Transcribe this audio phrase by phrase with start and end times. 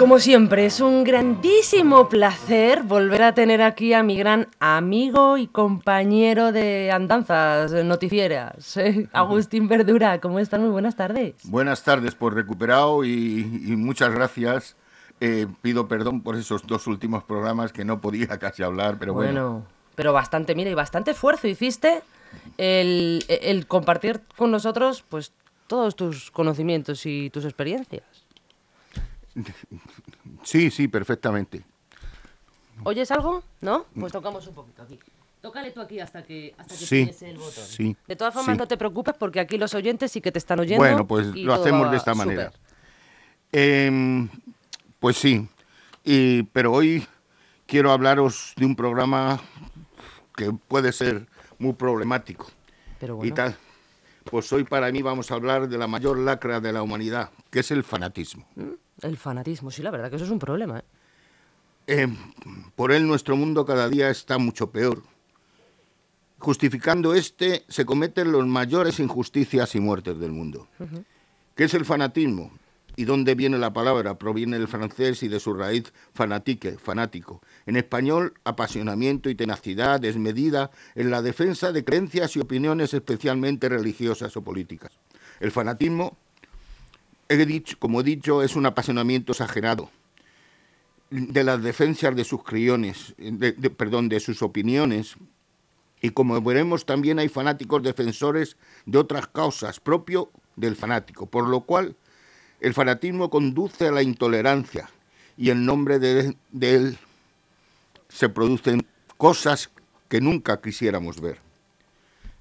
[0.00, 5.46] como siempre, es un grandísimo placer volver a tener aquí a mi gran amigo y
[5.46, 9.10] compañero de andanzas noticieras, ¿eh?
[9.12, 10.18] Agustín Verdura.
[10.18, 10.58] ¿Cómo estás?
[10.58, 11.34] Muy buenas tardes.
[11.44, 13.44] Buenas tardes, por recuperado y,
[13.76, 14.74] muchas gracias.
[15.20, 19.50] Eh, pido perdón por esos dos últimos programas que no podía casi hablar, pero bueno.
[19.50, 22.00] Bueno, pero bastante, mira, y bastante esfuerzo hiciste
[22.56, 25.34] el, el compartir con nosotros pues
[25.66, 28.02] todos tus conocimientos y tus experiencias.
[30.42, 31.64] Sí, sí, perfectamente.
[32.84, 33.42] ¿Oyes algo?
[33.60, 33.86] ¿No?
[33.98, 34.98] Pues tocamos un poquito aquí.
[35.40, 37.64] Tócale tú aquí hasta que, hasta que el botón.
[37.64, 40.60] Sí, de todas formas, no te preocupes porque aquí los oyentes sí que te están
[40.60, 40.82] oyendo.
[40.82, 42.52] Bueno, pues lo hacemos de esta manera.
[43.52, 44.28] Em,
[44.98, 45.48] pues sí,
[46.04, 47.06] y, pero hoy
[47.66, 49.40] quiero hablaros de un programa
[50.36, 51.26] que puede ser
[51.58, 52.50] muy problemático.
[52.98, 53.28] Pero bueno.
[53.28, 53.56] Y tal.
[54.24, 57.60] Pues hoy para mí vamos a hablar de la mayor lacra de la humanidad, que
[57.60, 58.46] es el fanatismo.
[58.54, 58.70] ¿Mm?
[59.02, 60.78] El fanatismo, sí, la verdad que eso es un problema.
[60.78, 60.82] ¿eh?
[61.86, 62.08] Eh,
[62.76, 65.02] por él nuestro mundo cada día está mucho peor.
[66.38, 70.68] Justificando este, se cometen los mayores injusticias y muertes del mundo.
[71.54, 72.50] ¿Qué es el fanatismo?
[72.96, 74.18] ¿Y dónde viene la palabra?
[74.18, 77.42] Proviene del francés y de su raíz fanatique, fanático.
[77.66, 84.36] En español, apasionamiento y tenacidad desmedida en la defensa de creencias y opiniones especialmente religiosas
[84.36, 84.92] o políticas.
[85.40, 86.16] El fanatismo
[87.38, 89.90] he dicho, como he dicho, es un apasionamiento exagerado
[91.10, 93.14] de las defensas de sus criones,
[93.76, 95.16] perdón, de sus opiniones.
[96.00, 98.56] Y como veremos, también hay fanáticos defensores
[98.86, 101.96] de otras causas, propio del fanático, por lo cual
[102.60, 104.90] el fanatismo conduce a la intolerancia
[105.36, 106.98] y en nombre de, de él
[108.08, 109.70] se producen cosas
[110.08, 111.38] que nunca quisiéramos ver.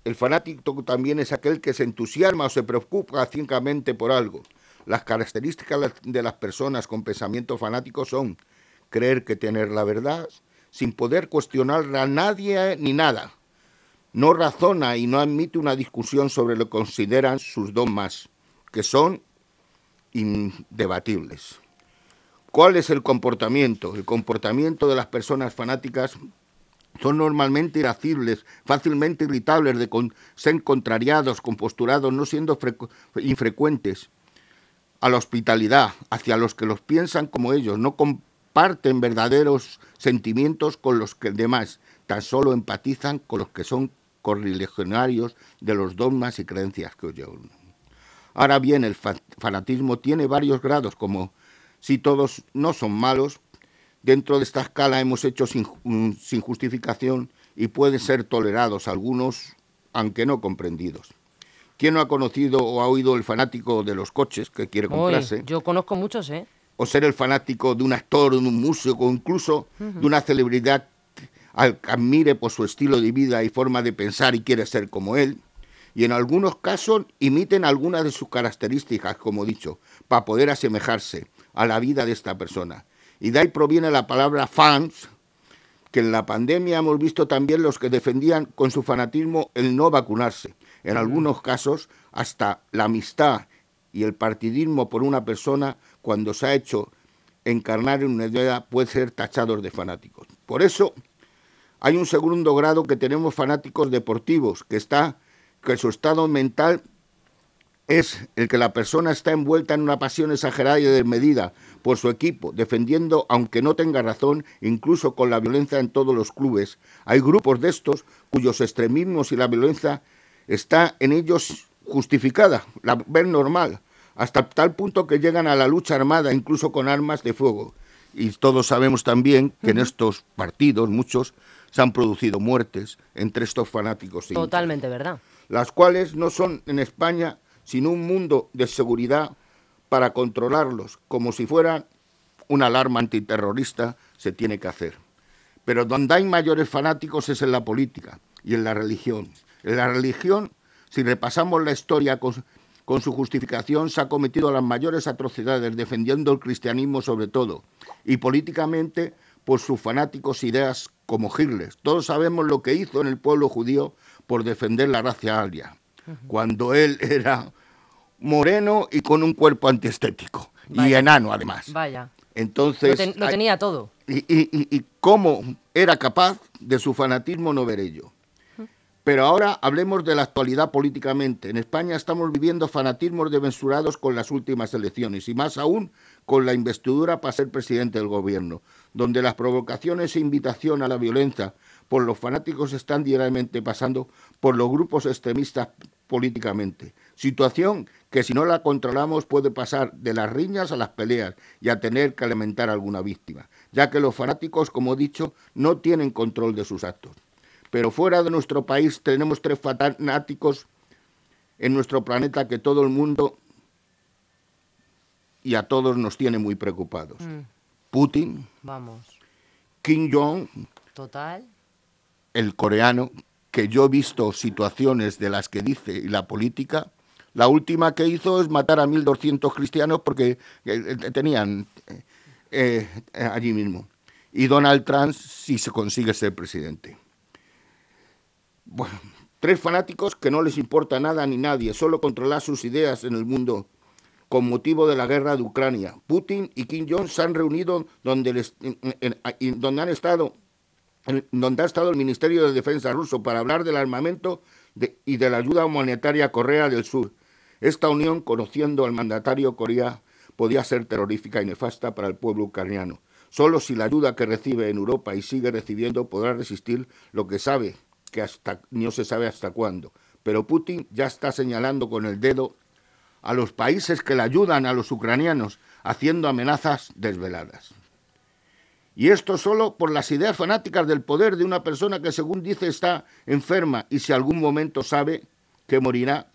[0.03, 4.43] El fanático también es aquel que se entusiasma o se preocupa ciegamente por algo,
[4.85, 8.37] las características de las personas con pensamiento fanático son
[8.89, 10.27] creer que tener la verdad
[10.71, 13.33] sin poder cuestionar a nadie ni nada.
[14.13, 18.29] No razona y no admite una discusión sobre lo que consideran sus dogmas,
[18.71, 19.21] que son
[20.13, 21.59] indebatibles.
[22.51, 23.95] ¿Cuál es el comportamiento?
[23.95, 26.17] El comportamiento de las personas fanáticas
[26.99, 29.89] son normalmente irascibles, fácilmente irritables, de
[30.35, 32.57] ser contrariados, composturados, no siendo
[33.17, 34.09] infrecuentes
[35.01, 40.99] a la hospitalidad hacia los que los piensan como ellos, no comparten verdaderos sentimientos con
[40.99, 46.45] los que demás, tan solo empatizan con los que son correligionarios de los dogmas y
[46.45, 47.49] creencias que oyen.
[48.33, 51.33] Ahora bien, el fanatismo tiene varios grados, como
[51.79, 53.39] si todos no son malos,
[54.03, 59.55] dentro de esta escala hemos hecho sin justificación y pueden ser tolerados algunos,
[59.93, 61.13] aunque no comprendidos.
[61.79, 65.43] ¿Quién no ha conocido o ha oído el fanático de los coches que quiere comprarse?
[65.45, 66.45] yo conozco muchos, ¿eh?
[66.75, 70.89] O ser el fanático de un actor, de un músico, o incluso de una celebridad
[71.53, 74.89] al que admire por su estilo de vida y forma de pensar y quiere ser
[74.89, 75.37] como él.
[75.95, 79.79] Y en algunos casos imiten algunas de sus características, como he dicho,
[80.09, 82.83] para poder asemejarse a la vida de esta persona.
[83.21, 85.07] Y de ahí proviene la palabra fans,
[85.91, 89.89] que en la pandemia hemos visto también los que defendían con su fanatismo el no
[89.89, 93.47] vacunarse en algunos casos hasta la amistad
[93.91, 96.91] y el partidismo por una persona cuando se ha hecho
[97.45, 100.27] encarnar en una idea puede ser tachados de fanáticos.
[100.45, 100.93] Por eso
[101.79, 105.17] hay un segundo grado que tenemos fanáticos deportivos, que está
[105.63, 106.81] que su estado mental
[107.87, 112.09] es el que la persona está envuelta en una pasión exagerada y desmedida por su
[112.09, 116.77] equipo, defendiendo, aunque no tenga razón, incluso con la violencia en todos los clubes.
[117.05, 120.03] Hay grupos de estos cuyos extremismos y la violencia
[120.49, 123.79] está en ellos justificada, la ven normal,
[124.15, 127.73] hasta tal punto que llegan a la lucha armada, incluso con armas de fuego.
[128.13, 131.33] Y todos sabemos también que en estos partidos, muchos,
[131.71, 134.27] se han producido muertes entre estos fanáticos.
[134.27, 135.19] Totalmente verdad.
[135.47, 139.33] Las cuales no son en España sino un mundo de seguridad
[139.89, 141.85] para controlarlos, como si fuera
[142.47, 144.95] una alarma antiterrorista, se tiene que hacer.
[145.65, 149.29] Pero donde hay mayores fanáticos es en la política y en la religión.
[149.63, 150.51] La religión,
[150.89, 156.39] si repasamos la historia con, su justificación, se ha cometido las mayores atrocidades defendiendo el
[156.39, 157.63] cristianismo sobre todo,
[158.03, 159.13] y políticamente
[159.43, 161.73] por sus fanáticos ideas como Hitler.
[161.81, 163.93] Todos sabemos lo que hizo en el pueblo judío
[164.27, 165.75] por defender la raza aria,
[166.27, 167.51] cuando él era
[168.19, 171.71] moreno y con un cuerpo antiestético, y enano además.
[171.71, 172.09] Vaya.
[172.35, 173.91] Entonces, lo, tenía todo.
[174.07, 175.41] Y, y, y, cómo
[175.73, 178.13] era capaz de su fanatismo no ver ello.
[179.09, 181.49] Pero ahora hablemos de la actualidad políticamente.
[181.49, 185.91] En España estamos viviendo fanatismos desmesurados con las últimas elecciones y más aún
[186.25, 188.61] con la investidura para ser presidente del gobierno,
[188.93, 191.55] donde las provocaciones e invitación a la violencia
[191.87, 194.09] por los fanáticos están diariamente pasando
[194.39, 195.69] por los grupos extremistas
[196.05, 196.93] políticamente.
[197.15, 201.69] Situación que si no la controlamos puede pasar de las riñas a las peleas y
[201.69, 205.79] a tener que alimentar a alguna víctima, ya que los fanáticos, como he dicho, no
[205.79, 207.15] tienen control de sus actos.
[207.69, 210.67] Pero fuera de nuestro país tenemos tres fanáticos
[211.59, 213.37] en nuestro planeta que todo el mundo
[215.43, 217.19] y a todos nos tiene muy preocupados.
[217.21, 217.41] Mm.
[217.91, 218.47] Putin.
[218.63, 219.05] Vamos.
[219.81, 220.47] Kim Jong.
[220.93, 221.45] Total.
[222.33, 223.11] El coreano,
[223.51, 226.91] que yo he visto situaciones de las que dice y la política.
[227.33, 231.67] La última que hizo es matar a 1.200 cristianos porque eh, eh, tenían
[232.51, 233.87] eh, allí mismo.
[234.31, 236.97] Y Donald Trump si se consigue ser presidente.
[238.71, 238.99] Bueno,
[239.39, 243.25] tres fanáticos que no les importa nada ni nadie, solo controlar sus ideas en el
[243.25, 243.65] mundo
[244.27, 245.95] con motivo de la guerra de Ucrania.
[246.05, 248.45] Putin y Kim Jong se han reunido donde,
[249.55, 250.35] donde han estado
[251.31, 254.43] donde ha estado el Ministerio de Defensa ruso para hablar del armamento
[255.03, 257.11] y de la ayuda humanitaria a Corea del Sur.
[257.61, 260.03] Esta unión, conociendo al mandatario Corea,
[260.35, 263.01] podía ser terrorífica y nefasta para el pueblo ucraniano.
[263.29, 267.39] Solo si la ayuda que recibe en Europa y sigue recibiendo podrá resistir lo que
[267.39, 267.75] sabe
[268.09, 269.93] que hasta no se sabe hasta cuándo.
[270.23, 272.55] Pero Putin ya está señalando con el dedo
[273.21, 277.73] a los países que le ayudan a los ucranianos, haciendo amenazas desveladas.
[278.95, 282.67] Y esto solo por las ideas fanáticas del poder de una persona que según dice
[282.67, 285.23] está enferma y si algún momento sabe
[285.67, 286.27] que morirá,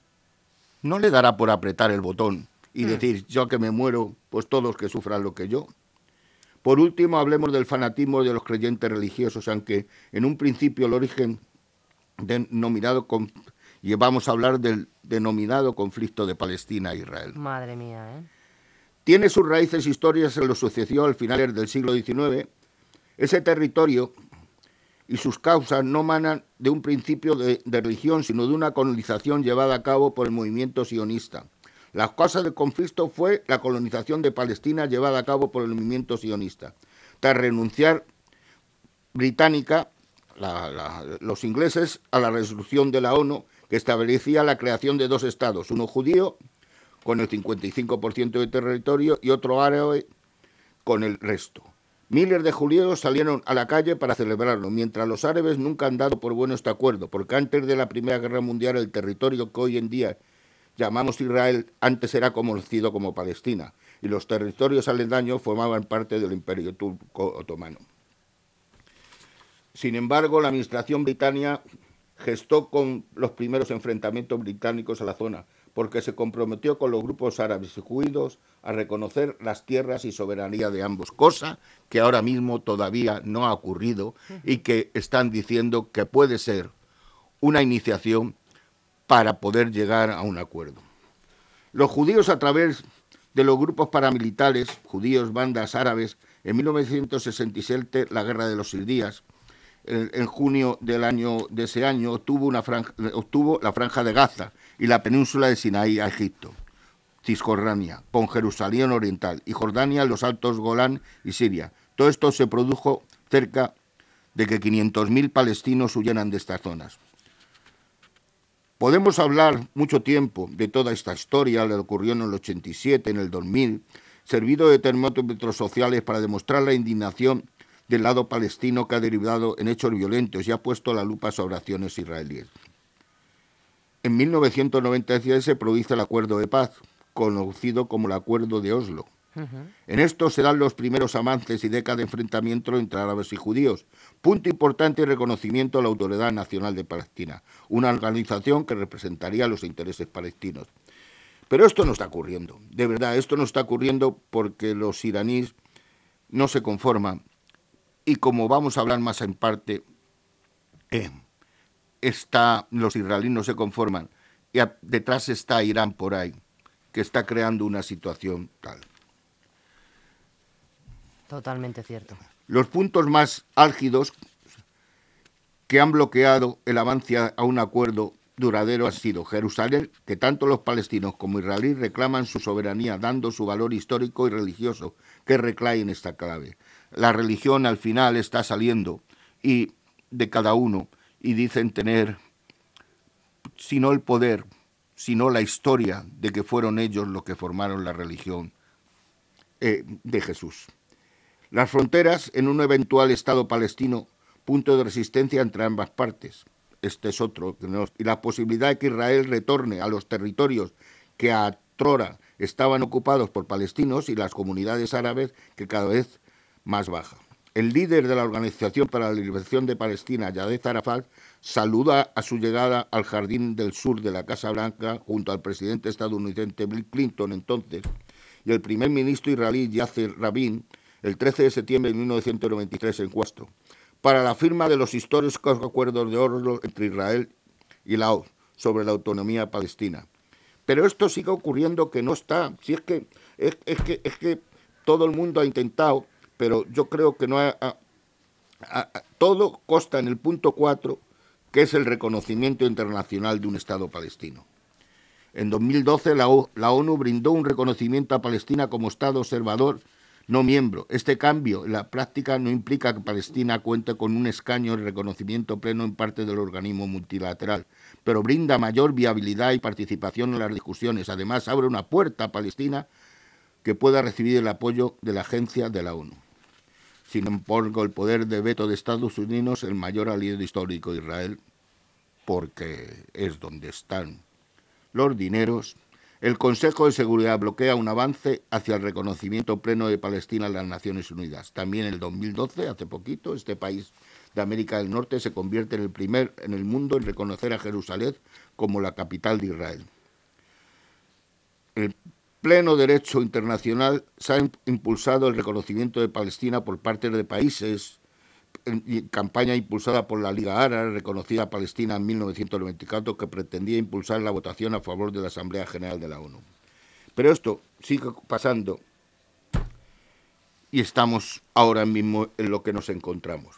[0.80, 2.88] no le dará por apretar el botón y hmm.
[2.88, 5.66] decir yo que me muero, pues todos que sufran lo que yo.
[6.62, 11.40] Por último, hablemos del fanatismo de los creyentes religiosos, aunque en un principio el origen
[12.18, 13.06] denominado
[13.82, 17.34] y vamos a hablar del denominado conflicto de Palestina e Israel.
[17.34, 18.22] Madre mía, ¿eh?
[19.04, 22.48] Tiene sus raíces históricas en lo sucedió al finales del siglo XIX.
[23.18, 24.14] Ese territorio
[25.06, 29.42] y sus causas no manan de un principio de, de, religión, sino de una colonización
[29.42, 31.44] llevada a cabo por el movimiento sionista.
[31.92, 36.16] La causa del conflicto fue la colonización de Palestina llevada a cabo por el movimiento
[36.16, 36.74] sionista.
[37.20, 38.06] Tras renunciar
[39.12, 39.90] británica
[41.20, 45.70] los ingleses a la resolución de la ONU que establecía la creación de dos estados,
[45.70, 46.36] uno judío
[47.02, 50.06] con el 55% de territorio y otro árabe
[50.82, 51.62] con el resto.
[52.08, 56.20] Miles de judíos salieron a la calle para celebrarlo, mientras los árabes nunca han dado
[56.20, 59.78] por bueno este acuerdo, porque antes de la Primera Guerra Mundial el territorio que hoy
[59.78, 60.18] en día
[60.76, 66.74] llamamos Israel antes era conocido como Palestina, y los territorios aledaños formaban parte del Imperio
[66.74, 67.78] Turco Otomano.
[69.74, 71.62] Sin embargo, la administración británica
[72.16, 77.40] gestó con los primeros enfrentamientos británicos a la zona, porque se comprometió con los grupos
[77.40, 82.60] árabes y judíos a reconocer las tierras y soberanía de ambos, cosa que ahora mismo
[82.62, 86.70] todavía no ha ocurrido y que están diciendo que puede ser
[87.40, 88.36] una iniciación
[89.08, 90.80] para poder llegar a un acuerdo.
[91.72, 92.84] Los judíos a través
[93.34, 99.24] de los grupos paramilitares, judíos, bandas árabes, en 1967 la guerra de los Sildías,
[99.86, 105.48] en, junio del año de ese año obtuvo, la franja de Gaza y la península
[105.48, 106.54] de Sinaí a Egipto,
[107.24, 111.72] Cisjordania, con Jerusalén Oriental y Jordania, los Altos Golán y Siria.
[111.96, 113.74] Todo esto se produjo cerca
[114.34, 116.98] de que 500.000 palestinos huyeran de estas zonas.
[118.78, 123.30] Podemos hablar mucho tiempo de toda esta historia, le ocurrió en el 87, en el
[123.30, 123.82] 2000,
[124.24, 127.44] servido de termómetros sociales para demostrar la indignación
[127.88, 131.56] del lado palestino que ha derivado en hechos violentos y ha puesto la lupa sobre
[131.56, 132.48] acciones israelíes.
[134.02, 136.72] En 1996 se produce el acuerdo de paz,
[137.14, 139.06] conocido como el Acuerdo de Oslo.
[139.88, 143.84] En esto se dan los primeros avances y décadas de enfrentamiento entre árabes y judíos.
[144.20, 149.64] Punto importante y reconocimiento a la Autoridad Nacional de Palestina, una organización que representaría los
[149.64, 150.68] intereses palestinos.
[151.48, 155.54] Pero esto no está ocurriendo, de verdad, esto no está ocurriendo porque los iraníes
[156.28, 157.22] no se conforman
[158.04, 159.84] y como vamos a hablar más en parte,
[160.90, 161.10] eh,
[162.00, 164.10] está, los israelíes no se conforman.
[164.52, 166.34] Y detrás está Irán por ahí,
[166.92, 168.80] que está creando una situación tal.
[171.28, 172.16] Totalmente cierto.
[172.46, 174.12] Los puntos más álgidos
[175.66, 180.60] que han bloqueado el avance a un acuerdo duradero han sido Jerusalén, que tanto los
[180.60, 184.94] palestinos como israelíes reclaman su soberanía, dando su valor histórico y religioso
[185.24, 186.58] que reclae en esta clave
[186.94, 189.02] la religión al final está saliendo
[189.42, 189.72] y
[190.10, 190.88] de cada uno
[191.20, 192.18] y dicen tener
[193.56, 194.44] sino el poder,
[194.94, 198.52] sino la historia de que fueron ellos los que formaron la religión
[199.60, 200.66] eh, de Jesús.
[201.50, 204.08] Las fronteras en un eventual Estado palestino,
[204.44, 206.44] punto de resistencia entre ambas partes.
[206.82, 207.56] Este es otro.
[207.96, 210.74] Y la posibilidad de que Israel retorne a los territorios
[211.16, 216.20] que a Trora estaban ocupados por palestinos y las comunidades árabes que cada vez
[216.64, 217.16] más baja.
[217.54, 221.06] El líder de la Organización para la Liberación de Palestina, Yadez Arafat,
[221.40, 225.88] saluda a su llegada al jardín del sur de la Casa Blanca junto al presidente
[225.88, 227.82] estadounidense Bill Clinton entonces
[228.44, 230.66] y el primer ministro israelí Yasser Rabin
[231.02, 233.48] el 13 de septiembre de 1993 en Cuestro,
[234.00, 237.28] para la firma de los históricos acuerdos de Oslo entre Israel
[237.84, 238.24] y la ONU
[238.56, 240.06] sobre la autonomía palestina.
[240.64, 243.06] Pero esto sigue ocurriendo que no está, si es que
[243.36, 244.40] es, que es que
[244.86, 246.06] todo el mundo ha intentado,
[246.36, 247.56] pero yo creo que no ha,
[249.18, 250.98] todo consta en el punto 4
[251.50, 254.44] que es el reconocimiento internacional de un Estado palestino.
[255.34, 259.80] En 2012 la, ONU brindó un reconocimiento a Palestina como Estado observador
[260.26, 260.86] no miembro.
[260.88, 265.58] Este cambio en la práctica no implica que Palestina cuente con un escaño de reconocimiento
[265.60, 267.66] pleno en parte del organismo multilateral,
[268.02, 271.08] pero brinda mayor viabilidad y participación en las discusiones.
[271.08, 272.88] Además, abre una puerta a Palestina
[273.62, 276.23] que pueda recibir el apoyo de la agencia de la ONU.
[277.06, 281.38] Sin embargo, el poder de veto de Estados Unidos, el mayor aliado histórico de Israel,
[282.24, 284.20] porque es donde están
[284.92, 285.76] los dineros,
[286.24, 290.66] el Consejo de Seguridad bloquea un avance hacia el reconocimiento pleno de Palestina en las
[290.66, 291.52] Naciones Unidas.
[291.52, 293.92] También en el 2012, hace poquito, este país
[294.34, 297.58] de América del Norte se convierte en el primer en el mundo en reconocer a
[297.58, 298.16] Jerusalén
[298.56, 299.84] como la capital de Israel.
[301.74, 301.94] El
[302.44, 308.00] pleno derecho internacional se ha impulsado el reconocimiento de Palestina por parte de países,
[309.10, 314.74] campaña impulsada por la Liga Árabe, reconocida Palestina en 1994, que pretendía impulsar la votación
[314.74, 316.38] a favor de la Asamblea General de la ONU.
[317.14, 318.78] Pero esto sigue pasando
[320.70, 323.56] y estamos ahora mismo en lo que nos encontramos.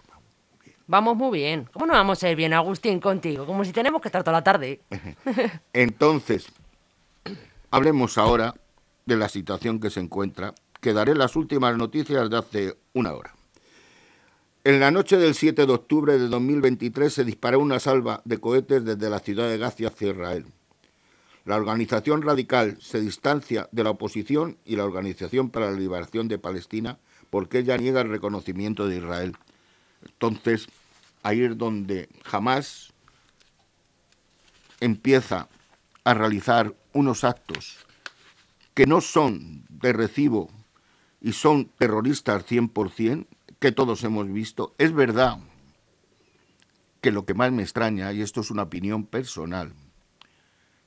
[0.86, 1.68] Vamos muy bien.
[1.72, 3.46] ¿Cómo no vamos a ir bien, Agustín, contigo?
[3.46, 4.78] Como si tenemos que estar toda la tarde.
[5.72, 6.46] Entonces,
[7.72, 8.54] hablemos ahora
[9.06, 13.34] de la situación que se encuentra, que daré las últimas noticias de hace una hora.
[14.64, 18.84] En la noche del 7 de octubre de 2023 se disparó una salva de cohetes
[18.84, 20.46] desde la ciudad de Gaza hacia Israel.
[21.44, 26.38] La organización radical se distancia de la oposición y la Organización para la Liberación de
[26.38, 26.98] Palestina
[27.30, 29.36] porque ella niega el reconocimiento de Israel.
[30.04, 30.66] Entonces,
[31.22, 32.92] ahí es donde jamás
[34.80, 35.48] empieza
[36.02, 37.86] a realizar unos actos
[38.76, 40.50] que no son de recibo
[41.22, 43.26] y son terroristas 100%,
[43.58, 45.38] que todos hemos visto, es verdad
[47.00, 49.72] que lo que más me extraña, y esto es una opinión personal,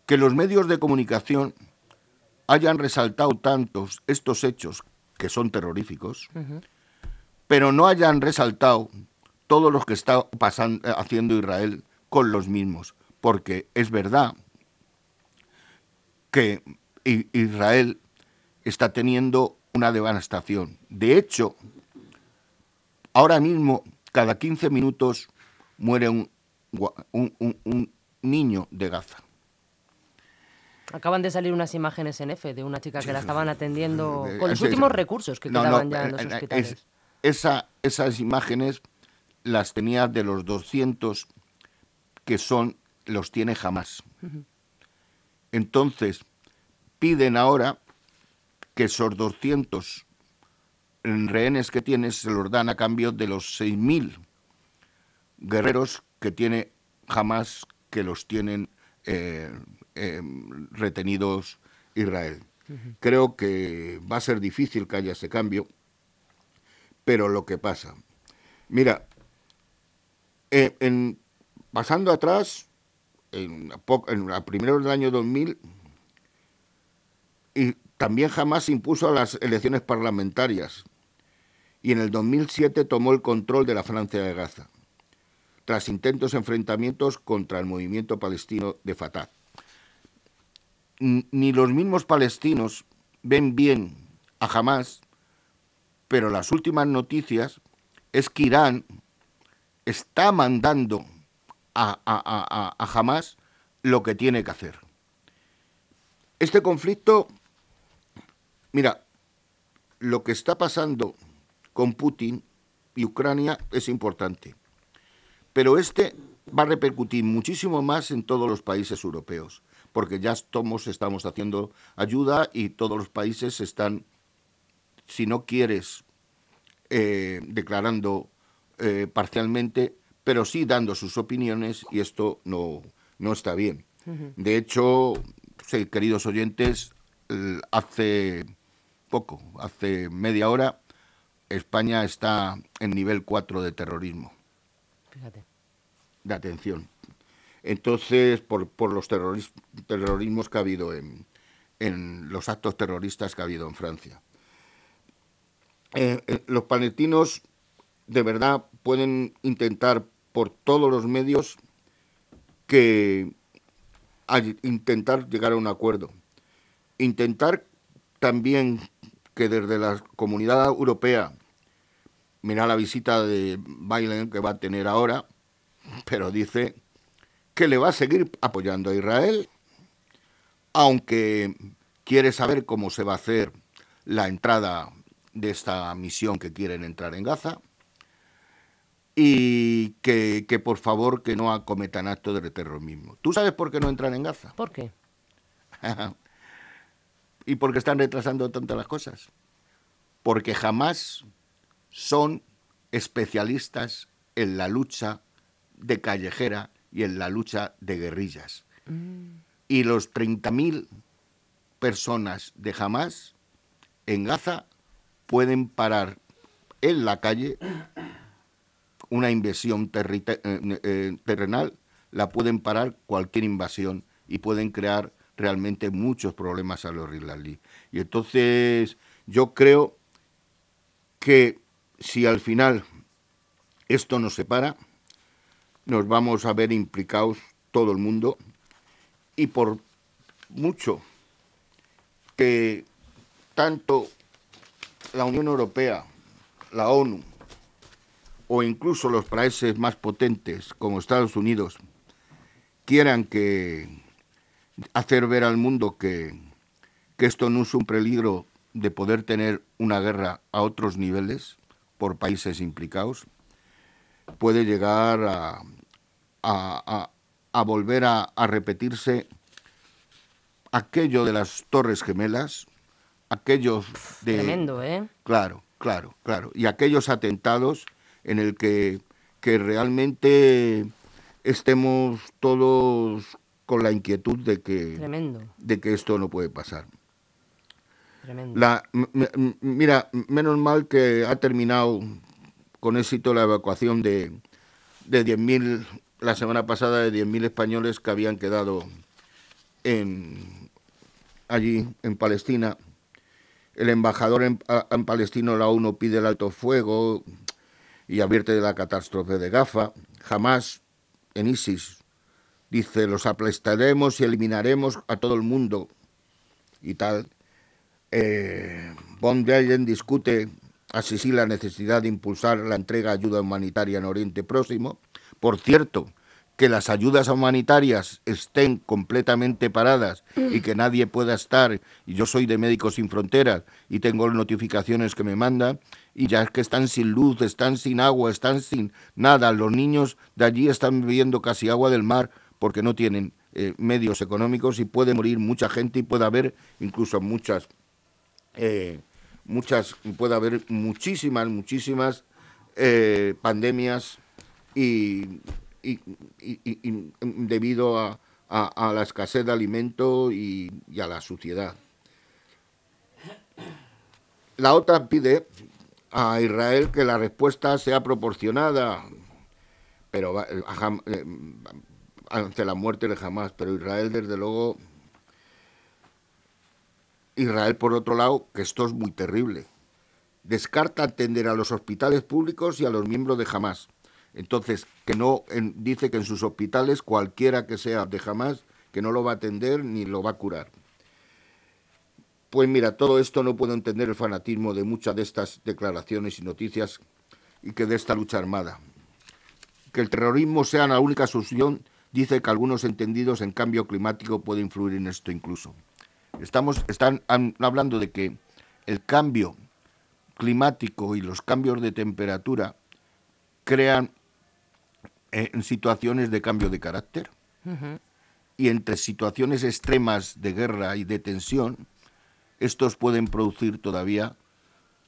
[0.05, 1.55] que los medios de comunicación
[2.45, 4.83] hayan resaltado tantos estos hechos
[5.17, 6.29] que son terroríficos,
[7.47, 8.91] pero no hayan resaltado
[9.47, 14.35] todos los que está pasando, haciendo Israel con los mismos, porque es verdad
[16.29, 16.61] que
[17.03, 17.99] Israel
[18.63, 20.77] está teniendo una devastación.
[20.89, 21.55] De hecho,
[23.13, 25.29] ahora mismo, cada 15 minutos
[25.77, 26.29] muere un,
[27.11, 27.91] un,
[28.21, 29.17] niño de Gaza.
[30.91, 34.49] Acaban de salir unas imágenes en F de una chica que la estaban atendiendo con
[34.49, 36.87] los últimos recursos que quedaban ya en los eh, eh, hospitales.
[37.21, 38.81] esa, esas imágenes
[39.43, 41.27] las tenía de los 200
[42.25, 44.03] que son, los tiene jamás.
[45.51, 46.25] Entonces,
[46.99, 47.79] piden ahora
[48.75, 50.05] que esos 200
[51.03, 54.25] rehenes que tiene se los dan a cambio de los 6.000
[55.37, 56.71] guerreros que tiene
[57.07, 58.69] jamás que los tienen
[59.05, 59.51] eh,
[59.95, 60.21] eh,
[60.71, 61.59] retenidos
[61.95, 62.43] Israel.
[62.99, 65.67] Creo que va a ser difícil que haya ese cambio,
[67.03, 67.95] pero lo que pasa.
[68.67, 69.07] Mira,
[70.51, 71.19] eh, en,
[71.73, 72.69] pasando atrás,
[73.31, 73.73] en,
[74.07, 75.57] en, a primeros del año 2000,
[77.53, 80.85] y también jamás impuso las elecciones parlamentarias
[81.81, 84.69] y en el 2007 tomó el control de la Francia de Gaza,
[85.65, 89.29] tras intentos enfrentamientos contra el movimiento palestino de Fatah.
[90.99, 92.83] Ni los mismos palestinos
[93.23, 93.95] ven bien
[94.39, 95.01] a Hamas,
[96.07, 97.61] pero las últimas noticias
[98.11, 98.85] es que Irán
[99.85, 101.05] está mandando
[101.73, 103.37] a, a, a Hamas
[103.81, 104.79] lo que tiene que hacer.
[106.39, 107.27] Este conflicto
[108.71, 109.05] Mira,
[109.99, 111.15] lo que está pasando
[111.73, 112.43] con Putin
[112.95, 114.55] y Ucrania es importante,
[115.53, 116.15] pero este
[116.57, 121.71] va a repercutir muchísimo más en todos los países europeos, porque ya estamos, estamos haciendo
[121.95, 124.05] ayuda y todos los países están,
[125.05, 126.03] si no quieres,
[126.89, 128.29] eh, declarando
[128.77, 132.81] eh, parcialmente, pero sí dando sus opiniones y esto no,
[133.17, 133.85] no está bien.
[134.37, 135.13] De hecho,
[135.91, 136.93] queridos oyentes,
[137.71, 138.45] hace
[139.09, 140.79] poco, hace media hora,
[141.49, 144.31] España está en nivel 4 de terrorismo.
[145.09, 145.43] Fíjate.
[146.23, 146.87] De atención.
[147.63, 151.25] Entonces, por, los terrorismos que ha habido en,
[151.79, 154.21] en, los actos terroristas que ha habido en Francia.
[155.95, 157.41] Eh, eh, los palestinos
[158.07, 161.57] de verdad pueden intentar por todos los medios
[162.67, 163.33] que
[164.61, 166.11] intentar llegar a un acuerdo.
[166.97, 167.65] Intentar
[168.19, 168.79] también
[169.39, 171.31] que desde la comunidad europea,
[172.41, 175.27] mira la visita de Biden que va a tener ahora,
[176.03, 176.75] pero dice
[177.53, 179.47] que le va a seguir apoyando a Israel,
[180.73, 181.55] aunque
[182.03, 183.53] quiere saber cómo se va a hacer
[184.03, 184.91] la entrada
[185.31, 187.61] de esta misión que quieren entrar en Gaza
[189.15, 193.17] y que, por favor que no acometan actos de terrorismo.
[193.21, 194.53] ¿Tú sabes por qué no entran en Gaza?
[194.57, 194.91] ¿Por qué?
[197.49, 199.29] ¿Y por qué están retrasando tantas las cosas?
[200.21, 201.25] Porque jamás
[201.89, 202.43] son
[202.91, 205.21] especialistas en la lucha
[205.75, 208.65] de callejera y en la lucha de guerrillas.
[208.85, 209.39] Mm.
[209.67, 210.89] Y los 30.000
[211.79, 213.33] personas de Hamas
[214.05, 214.67] en Gaza
[215.25, 216.19] pueden parar
[216.81, 217.57] en la calle
[219.09, 221.73] una invasión eh, eh, terrenal,
[222.11, 227.59] la pueden parar cualquier invasión y pueden crear realmente muchos problemas a los israelíes.
[227.91, 229.97] Y entonces yo creo
[231.17, 231.59] que
[231.97, 232.83] si al final
[233.87, 234.75] esto nos separa,
[235.85, 237.37] nos vamos a ver implicados
[237.71, 238.37] todo el mundo
[239.35, 239.79] y por
[240.49, 241.01] mucho
[242.35, 242.85] que
[243.55, 244.07] tanto
[245.13, 246.05] la Unión Europea,
[246.71, 247.21] la ONU,
[248.47, 251.77] o incluso los países más potentes como Estados Unidos
[252.85, 253.87] quieran que
[254.93, 256.39] hacer ver al mundo que,
[257.17, 261.57] esto no es un peligro de poder tener una guerra a otros niveles
[261.97, 263.25] por países implicados,
[264.37, 265.61] puede llegar a,
[266.41, 269.27] a, volver a, a, repetirse
[270.71, 272.67] aquello de las Torres Gemelas,
[273.29, 273.85] aquellos
[274.21, 274.35] de...
[274.35, 275.07] Tremendo, ¿eh?
[275.23, 276.51] Claro, claro, claro.
[276.53, 277.85] Y aquellos atentados
[278.23, 279.01] en el que,
[279.41, 280.85] realmente
[281.43, 283.37] estemos todos
[283.69, 284.97] con la inquietud de que,
[285.59, 286.87] de que esto no puede pasar.
[288.55, 288.81] La,
[289.61, 291.99] mira, menos mal que ha terminado
[292.79, 294.31] con éxito la evacuación de,
[295.05, 295.85] de 10.000,
[296.19, 298.85] la semana pasada, de 10.000 españoles que habían quedado
[299.83, 300.71] en,
[301.47, 302.75] allí en Palestina.
[303.75, 304.57] El embajador en,
[304.89, 307.23] en Palestina, la ONU, pide el alto fuego,
[308.07, 309.93] y advierte de la catástrofe de Gafa.
[310.23, 310.81] Jamás
[311.35, 311.98] en ISIS
[312.69, 315.87] dice, los aplastaremos y eliminaremos a todo el mundo
[316.81, 317.27] y tal.
[318.11, 320.49] Eh, von Leyen discute
[320.91, 324.99] así sí la necesidad de impulsar la entrega de ayuda humanitaria en Oriente Próximo.
[325.39, 326.07] Por cierto,
[326.59, 332.47] que las ayudas humanitarias estén completamente paradas y que nadie pueda estar, y yo soy
[332.47, 335.79] de Médicos Sin Fronteras y tengo notificaciones que me mandan,
[336.13, 340.17] y ya es que están sin luz, están sin agua, están sin nada, los niños
[340.35, 344.85] de allí están bebiendo casi agua del mar porque no tienen eh, medios económicos y
[344.85, 347.67] puede morir mucha gente y puede haber incluso muchas,
[348.55, 348.99] eh,
[349.45, 352.25] muchas, puede haber muchísimas, muchísimas
[352.75, 354.19] eh, pandemias
[354.75, 355.39] y
[355.81, 355.99] y,
[357.21, 358.19] debido a,
[358.49, 361.75] la escasez de alimento y, a la suciedad.
[364.57, 365.47] La OTAN pide
[366.11, 369.05] a Israel que la respuesta sea proporcionada,
[370.11, 370.43] pero
[372.29, 374.77] ante la muerte de Hamas, pero Israel desde luego
[377.35, 379.65] Israel por otro lado, que esto es muy terrible,
[380.43, 383.89] descarta atender a los hospitales públicos y a los miembros de Hamas
[384.33, 385.43] entonces, que no
[385.75, 389.35] dice que en sus hospitales cualquiera que sea de jamás, que no lo va a
[389.35, 390.69] atender ni lo va a curar.
[392.49, 396.41] Pues mira, todo esto no puedo entender el fanatismo de muchas de estas declaraciones y
[396.41, 396.99] noticias
[397.61, 398.79] y que de esta lucha armada.
[399.91, 404.65] Que el terrorismo sea la única solución, dice que algunos entendidos en cambio climático pueden
[404.65, 405.75] influir en esto incluso.
[406.41, 407.23] Estamos, están
[407.59, 408.37] hablando de que
[408.85, 409.55] el cambio
[410.35, 412.75] climático y los cambios de temperatura
[413.63, 414.11] crean
[415.31, 417.29] en situaciones de cambio de carácter
[418.57, 421.87] y entre situaciones extremas de guerra y de tensión,
[422.59, 424.35] estos pueden producir todavía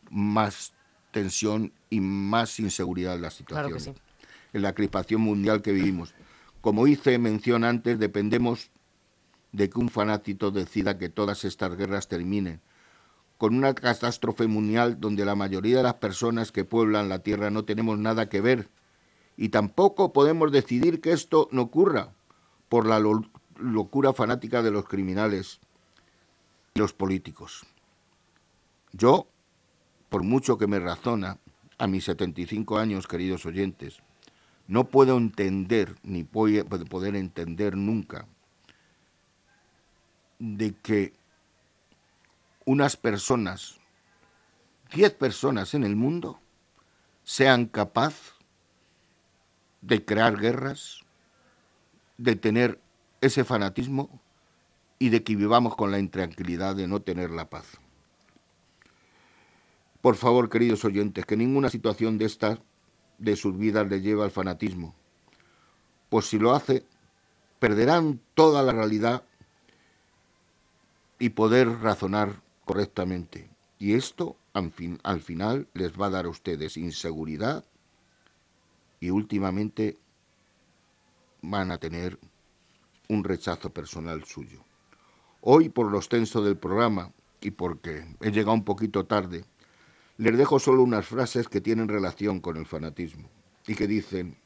[0.09, 0.73] más
[1.11, 3.95] tensión y más inseguridad en la situación.
[4.53, 6.13] En la crispación mundial que vivimos.
[6.62, 8.69] Como hice mención antes, dependemos
[9.52, 12.62] de que un fanático decida que todas estas guerras terminen,
[13.38, 17.65] con una catástrofe mundial donde la mayoría de las personas que pueblan la Tierra no
[17.65, 18.69] tenemos nada que ver,
[19.36, 22.13] y tampoco podemos decidir que esto no ocurra
[22.69, 23.02] por la
[23.58, 25.60] locura fanática de los criminales
[26.76, 27.65] y los políticos.
[28.93, 29.28] Yo,
[30.10, 31.39] por mucho que me razona,
[31.80, 34.04] a mis 75 años, queridos oyentes,
[34.71, 38.25] no puedo entender, ni poder entender nunca,
[40.39, 41.12] de que
[42.63, 43.81] unas personas,
[44.93, 46.39] 10 personas en el mundo,
[47.25, 48.31] sean capaces
[49.81, 51.01] de crear guerras,
[52.17, 52.79] de tener
[53.19, 54.21] ese fanatismo
[54.99, 57.65] y de que vivamos con la intranquilidad de no tener la paz.
[59.99, 62.60] Por favor, queridos oyentes, que ninguna situación de estas
[63.21, 64.95] de sus vidas les lleve al fanatismo,
[66.10, 66.84] pues si lo hace,
[67.60, 69.23] perderán toda la realidad
[71.19, 73.49] y poder razonar correctamente.
[73.77, 77.63] Y esto al, al final les va a dar a ustedes inseguridad
[78.99, 79.97] y últimamente
[81.41, 82.19] van a tener
[83.07, 84.63] un rechazo personal suyo.
[85.41, 89.45] Hoy, por lo extenso del programa y porque he llegado un poquito tarde,
[90.17, 93.30] les dejo solo unas frases que tienen relación con el fanatismo
[93.67, 94.38] y que dicen,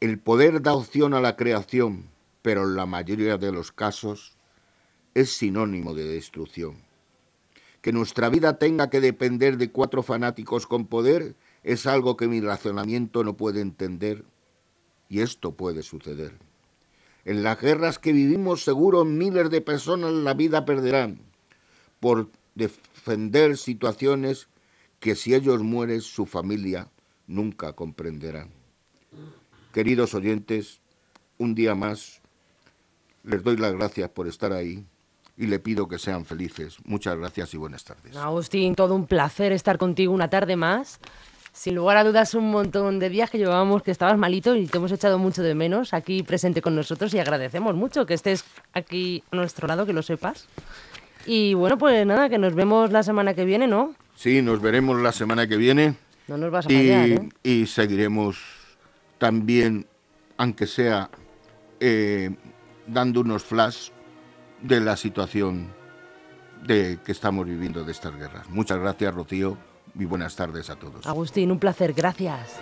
[0.00, 2.04] el poder da opción a la creación,
[2.42, 4.36] pero en la mayoría de los casos
[5.14, 6.76] es sinónimo de destrucción.
[7.82, 12.40] Que nuestra vida tenga que depender de cuatro fanáticos con poder es algo que mi
[12.40, 14.24] razonamiento no puede entender
[15.08, 16.38] y esto puede suceder.
[17.24, 21.20] En las guerras que vivimos seguro miles de personas la vida perderán
[22.00, 22.30] por
[23.08, 24.48] defender situaciones
[25.00, 26.88] que si ellos mueren su familia
[27.26, 28.50] nunca comprenderán.
[29.72, 30.80] Queridos oyentes,
[31.38, 32.20] un día más
[33.22, 34.84] les doy las gracias por estar ahí
[35.38, 36.76] y le pido que sean felices.
[36.84, 38.14] Muchas gracias y buenas tardes.
[38.14, 41.00] Agustín, todo un placer estar contigo una tarde más.
[41.54, 44.76] Sin lugar a dudas, un montón de días que llevábamos que estabas malito y te
[44.76, 48.44] hemos echado mucho de menos aquí presente con nosotros y agradecemos mucho que estés
[48.74, 50.46] aquí a nuestro lado, que lo sepas.
[51.26, 53.94] Y bueno, pues nada, que nos vemos la semana que viene, ¿no?
[54.14, 55.94] Sí, nos veremos la semana que viene.
[56.26, 57.28] No nos vas a fallar, ¿eh?
[57.42, 58.38] Y seguiremos
[59.18, 59.86] también,
[60.36, 61.10] aunque sea
[61.80, 62.30] eh,
[62.86, 63.90] dando unos flash
[64.62, 65.68] de la situación
[66.66, 68.48] de que estamos viviendo de estas guerras.
[68.50, 69.56] Muchas gracias, Rocío,
[69.98, 71.06] y buenas tardes a todos.
[71.06, 72.58] Agustín, un placer, gracias.